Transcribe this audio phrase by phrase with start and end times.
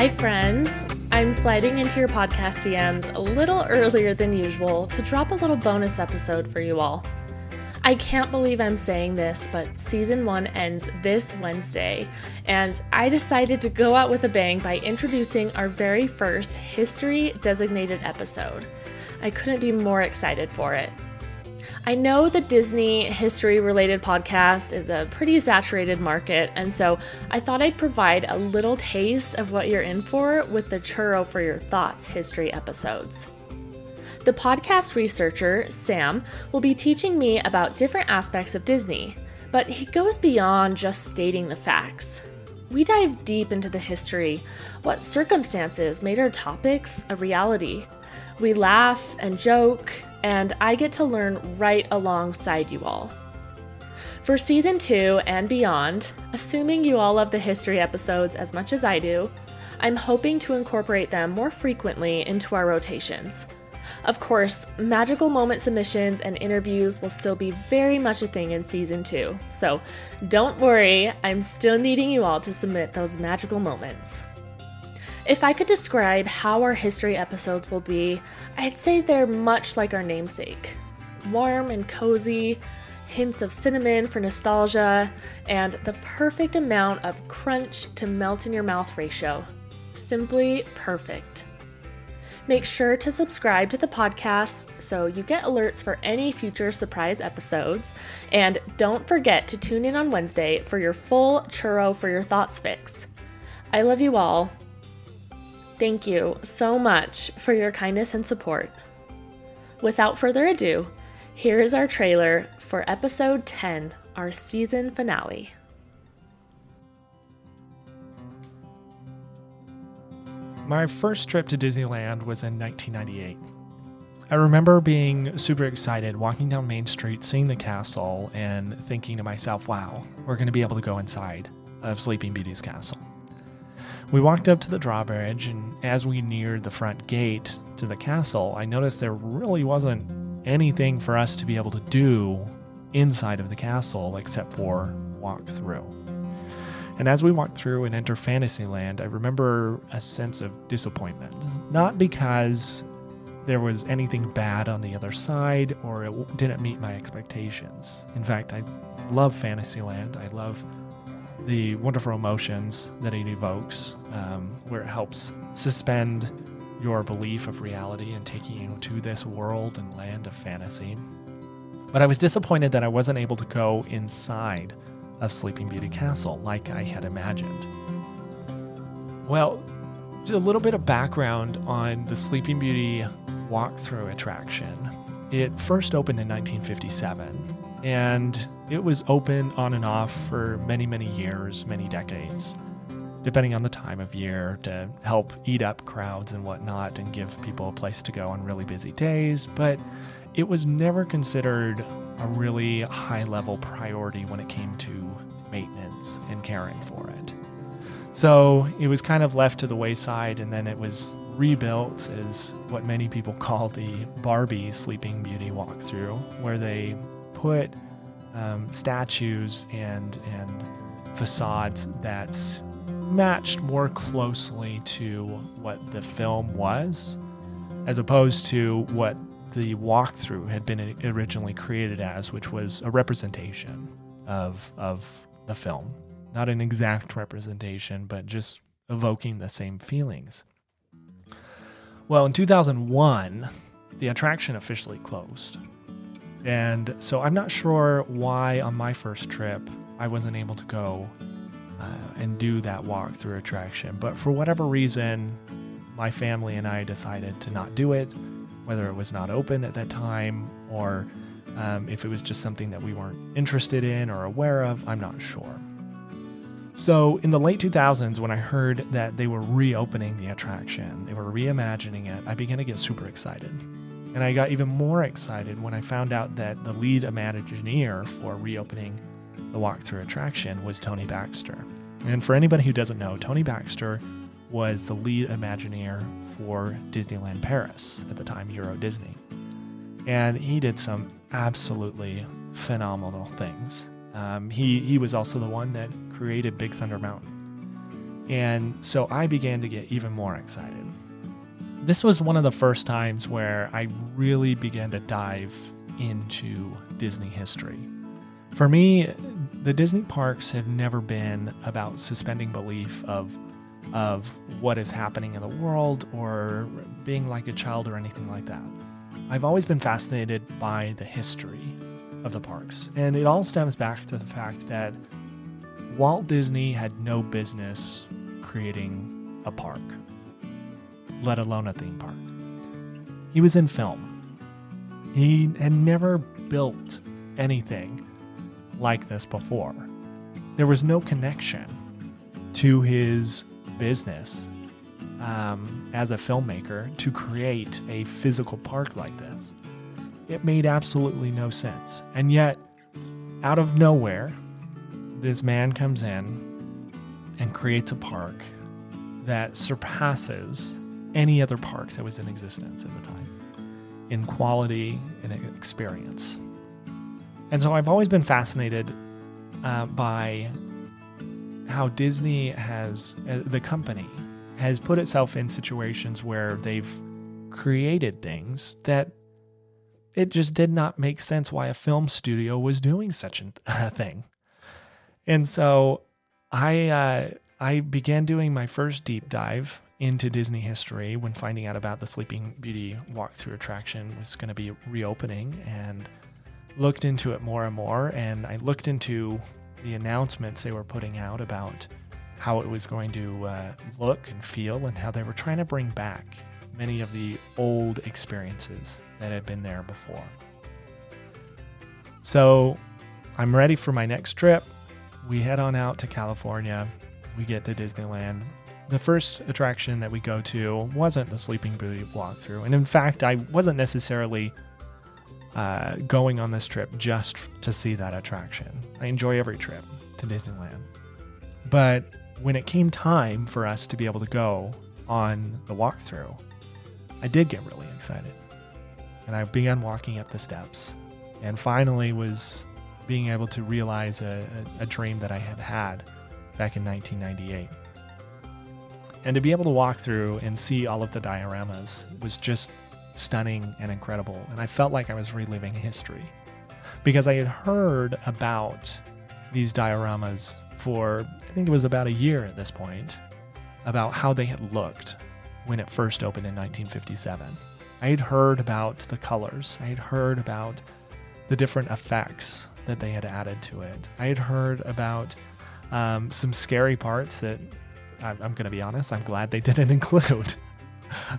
[0.00, 0.70] Hi, friends.
[1.12, 5.56] I'm sliding into your podcast DMs a little earlier than usual to drop a little
[5.56, 7.04] bonus episode for you all.
[7.84, 12.08] I can't believe I'm saying this, but season one ends this Wednesday,
[12.46, 17.34] and I decided to go out with a bang by introducing our very first history
[17.42, 18.66] designated episode.
[19.20, 20.88] I couldn't be more excited for it.
[21.90, 27.00] I know the Disney history related podcast is a pretty saturated market, and so
[27.32, 31.26] I thought I'd provide a little taste of what you're in for with the Churro
[31.26, 33.26] for Your Thoughts history episodes.
[34.24, 36.22] The podcast researcher, Sam,
[36.52, 39.16] will be teaching me about different aspects of Disney,
[39.50, 42.20] but he goes beyond just stating the facts.
[42.70, 44.44] We dive deep into the history,
[44.84, 47.84] what circumstances made our topics a reality.
[48.38, 53.12] We laugh and joke, and I get to learn right alongside you all.
[54.22, 58.84] For season two and beyond, assuming you all love the history episodes as much as
[58.84, 59.30] I do,
[59.80, 63.46] I'm hoping to incorporate them more frequently into our rotations.
[64.04, 68.62] Of course, magical moment submissions and interviews will still be very much a thing in
[68.62, 69.80] season two, so
[70.28, 74.22] don't worry, I'm still needing you all to submit those magical moments.
[75.30, 78.20] If I could describe how our history episodes will be,
[78.56, 80.76] I'd say they're much like our namesake
[81.30, 82.58] warm and cozy,
[83.06, 85.12] hints of cinnamon for nostalgia,
[85.48, 89.44] and the perfect amount of crunch to melt in your mouth ratio.
[89.92, 91.44] Simply perfect.
[92.48, 97.20] Make sure to subscribe to the podcast so you get alerts for any future surprise
[97.20, 97.94] episodes.
[98.32, 102.58] And don't forget to tune in on Wednesday for your full churro for your thoughts
[102.58, 103.06] fix.
[103.72, 104.50] I love you all.
[105.80, 108.70] Thank you so much for your kindness and support.
[109.80, 110.86] Without further ado,
[111.34, 115.54] here is our trailer for episode 10, our season finale.
[120.66, 123.38] My first trip to Disneyland was in 1998.
[124.30, 129.22] I remember being super excited walking down Main Street, seeing the castle, and thinking to
[129.22, 131.48] myself, wow, we're going to be able to go inside
[131.80, 132.98] of Sleeping Beauty's castle.
[134.12, 137.96] We walked up to the drawbridge, and as we neared the front gate to the
[137.96, 140.04] castle, I noticed there really wasn't
[140.44, 142.44] anything for us to be able to do
[142.92, 145.84] inside of the castle except for walk through.
[146.98, 151.32] And as we walked through and enter Fantasyland, I remember a sense of disappointment.
[151.70, 152.82] Not because
[153.46, 158.04] there was anything bad on the other side or it didn't meet my expectations.
[158.16, 158.64] In fact, I
[159.10, 160.16] love Fantasyland.
[160.16, 160.62] I love
[161.46, 166.30] the wonderful emotions that it evokes, um, where it helps suspend
[166.82, 170.96] your belief of reality and taking you to this world and land of fantasy.
[171.92, 174.74] But I was disappointed that I wasn't able to go inside
[175.20, 177.66] of Sleeping Beauty Castle like I had imagined.
[179.28, 179.62] Well,
[180.20, 183.04] just a little bit of background on the Sleeping Beauty
[183.50, 184.76] walkthrough attraction.
[185.30, 191.06] It first opened in 1957 and it was open on and off for many, many
[191.06, 192.54] years, many decades,
[193.22, 197.40] depending on the time of year to help eat up crowds and whatnot and give
[197.42, 199.46] people a place to go on really busy days.
[199.46, 199.78] But
[200.34, 201.84] it was never considered
[202.18, 205.16] a really high level priority when it came to
[205.50, 207.34] maintenance and caring for it.
[208.12, 212.52] So it was kind of left to the wayside, and then it was rebuilt as
[212.68, 216.96] what many people call the Barbie Sleeping Beauty walkthrough, where they
[217.40, 217.72] put
[218.34, 220.64] um, statues and and
[221.16, 222.36] facades that
[223.10, 225.24] matched more closely to
[225.60, 227.18] what the film was,
[227.86, 229.16] as opposed to what
[229.52, 233.88] the walkthrough had been originally created as, which was a representation
[234.26, 235.92] of of the film,
[236.34, 240.44] not an exact representation, but just evoking the same feelings.
[242.06, 243.48] Well, in 2001,
[243.98, 245.58] the attraction officially closed.
[246.44, 251.08] And so I'm not sure why on my first trip I wasn't able to go
[251.80, 251.84] uh,
[252.16, 253.96] and do that walkthrough attraction.
[254.00, 255.38] But for whatever reason,
[255.96, 258.12] my family and I decided to not do it,
[258.64, 261.06] whether it was not open at that time or
[261.56, 265.00] um, if it was just something that we weren't interested in or aware of, I'm
[265.00, 265.60] not sure.
[266.74, 271.12] So, in the late 2000s, when I heard that they were reopening the attraction, they
[271.12, 273.52] were reimagining it, I began to get super excited.
[274.14, 278.36] And I got even more excited when I found out that the lead Imagineer for
[278.36, 279.00] reopening
[279.52, 281.64] the walkthrough attraction was Tony Baxter.
[282.06, 284.00] And for anybody who doesn't know, Tony Baxter
[284.50, 286.04] was the lead Imagineer
[286.36, 289.14] for Disneyland Paris at the time, Euro Disney.
[290.06, 293.88] And he did some absolutely phenomenal things.
[294.14, 298.26] Um, he, he was also the one that created Big Thunder Mountain.
[298.28, 300.86] And so I began to get even more excited.
[301.82, 305.54] This was one of the first times where I really began to dive
[305.98, 307.78] into Disney history.
[308.54, 309.12] For me,
[309.62, 313.36] the Disney parks have never been about suspending belief of
[313.94, 314.28] of
[314.60, 316.68] what is happening in the world or
[317.04, 318.62] being like a child or anything like that.
[319.30, 321.74] I've always been fascinated by the history
[322.22, 324.92] of the parks, and it all stems back to the fact that
[325.96, 328.06] Walt Disney had no business
[328.42, 329.80] creating a park,
[331.22, 332.14] let alone a theme park.
[333.32, 334.38] He was in film.
[335.14, 336.98] He had never built
[337.38, 338.06] anything
[338.78, 339.74] like this before.
[340.56, 341.66] There was no connection
[342.54, 343.44] to his
[343.78, 344.48] business
[345.20, 349.52] um, as a filmmaker to create a physical park like this.
[350.28, 352.02] It made absolutely no sense.
[352.14, 352.56] And yet,
[353.42, 354.32] out of nowhere,
[355.20, 356.92] this man comes in
[357.38, 358.42] and creates a park
[359.24, 360.72] that surpasses
[361.14, 363.26] any other park that was in existence at the time
[364.10, 366.38] in quality and experience.
[367.50, 368.92] And so I've always been fascinated
[369.64, 370.50] uh, by
[371.68, 374.06] how Disney has, uh, the company,
[374.56, 376.90] has put itself in situations where they've
[377.50, 379.10] created things that
[380.14, 384.24] it just did not make sense why a film studio was doing such a thing.
[385.26, 386.02] And so
[386.50, 387.30] I uh,
[387.60, 392.06] I began doing my first deep dive into Disney history when finding out about the
[392.06, 396.08] Sleeping Beauty walkthrough attraction was going to be reopening and
[396.78, 398.10] looked into it more and more.
[398.14, 399.38] And I looked into
[399.84, 401.86] the announcements they were putting out about
[402.38, 405.64] how it was going to uh, look and feel and how they were trying to
[405.66, 406.24] bring back
[406.78, 410.24] many of the old experiences that had been there before.
[412.22, 412.78] So
[413.36, 414.64] I'm ready for my next trip.
[415.28, 416.88] We head on out to California.
[417.36, 418.42] We get to Disneyland.
[418.90, 422.64] The first attraction that we go to wasn't the Sleeping Beauty walkthrough.
[422.64, 424.52] And in fact, I wasn't necessarily
[425.54, 428.68] uh, going on this trip just to see that attraction.
[429.00, 429.84] I enjoy every trip
[430.18, 430.80] to Disneyland.
[431.70, 432.02] But
[432.42, 434.72] when it came time for us to be able to go
[435.08, 436.36] on the walkthrough,
[437.22, 438.32] I did get really excited.
[439.28, 440.94] And I began walking up the steps
[441.42, 442.64] and finally was
[443.06, 444.44] being able to realize a,
[444.80, 446.10] a, a dream that I had had
[446.58, 447.68] back in 1998.
[449.24, 452.70] And to be able to walk through and see all of the dioramas was just
[453.14, 454.40] stunning and incredible.
[454.50, 456.24] And I felt like I was reliving history
[457.04, 458.98] because I had heard about
[459.52, 463.18] these dioramas for, I think it was about a year at this point,
[463.84, 465.16] about how they had looked
[465.66, 467.56] when it first opened in 1957.
[468.02, 470.80] I had heard about the colors, I had heard about
[471.48, 474.08] the different effects that they had added to it.
[474.18, 475.34] I had heard about
[475.90, 477.60] um, some scary parts that
[478.22, 480.54] I'm, I'm going to be honest, I'm glad they didn't include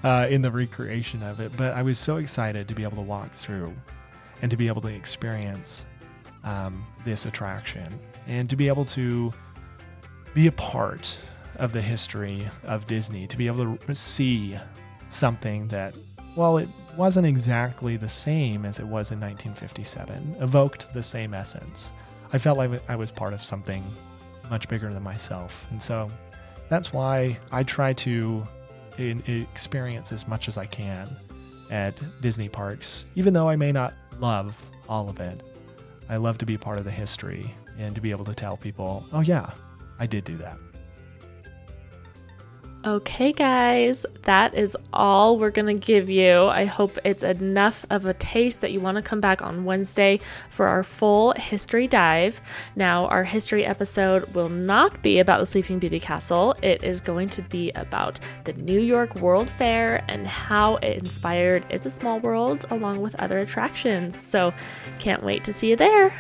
[0.04, 1.56] uh, in the recreation of it.
[1.56, 3.74] But I was so excited to be able to walk through
[4.42, 5.86] and to be able to experience
[6.44, 9.32] um, this attraction and to be able to
[10.34, 11.18] be a part
[11.58, 14.58] of the history of Disney, to be able to see
[15.10, 15.96] something that,
[16.36, 21.92] while it wasn't exactly the same as it was in 1957, evoked the same essence.
[22.34, 23.84] I felt like I was part of something
[24.50, 25.68] much bigger than myself.
[25.70, 26.10] And so
[26.72, 28.48] that's why I try to
[28.98, 31.14] experience as much as I can
[31.70, 35.44] at Disney parks, even though I may not love all of it.
[36.08, 39.06] I love to be part of the history and to be able to tell people,
[39.12, 39.50] oh, yeah,
[40.00, 40.58] I did do that.
[42.84, 46.46] Okay, guys, that is all we're to give you.
[46.46, 50.20] I hope it's enough of a taste that you want to come back on Wednesday
[50.50, 52.42] for our full history dive.
[52.76, 57.30] Now, our history episode will not be about the Sleeping Beauty Castle, it is going
[57.30, 62.20] to be about the New York World Fair and how it inspired It's a Small
[62.20, 64.20] World along with other attractions.
[64.20, 64.56] So,
[64.98, 66.20] can't wait to see you there.